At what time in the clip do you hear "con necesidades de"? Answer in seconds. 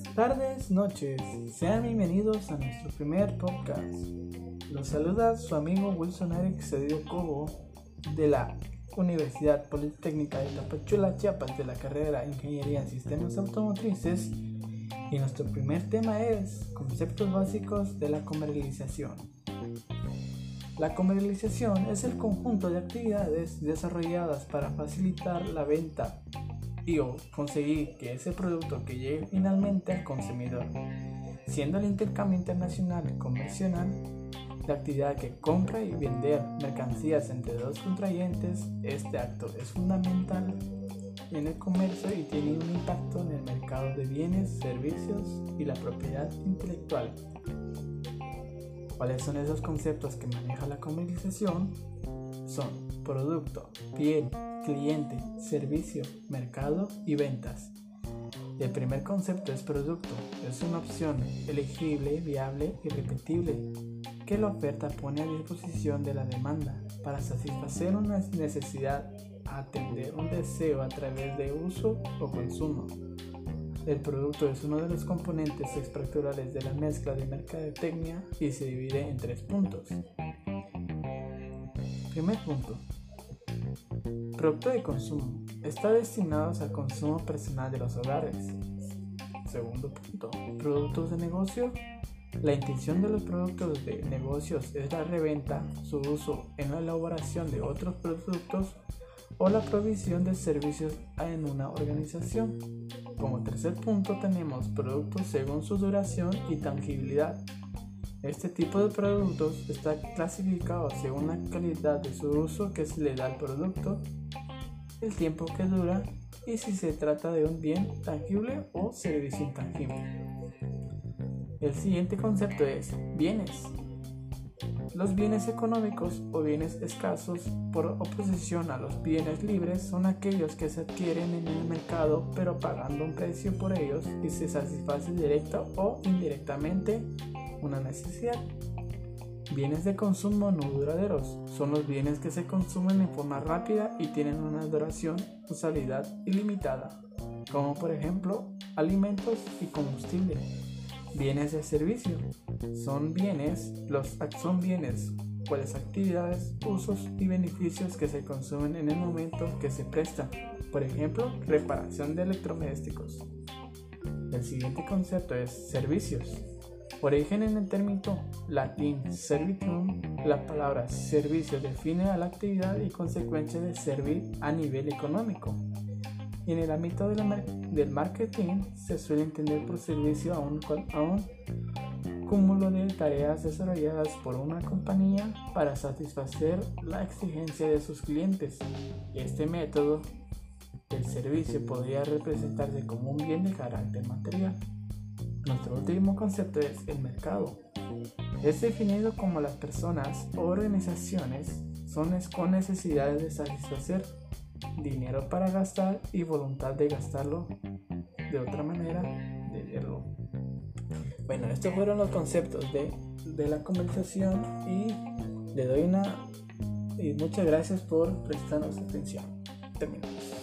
202.34-203.30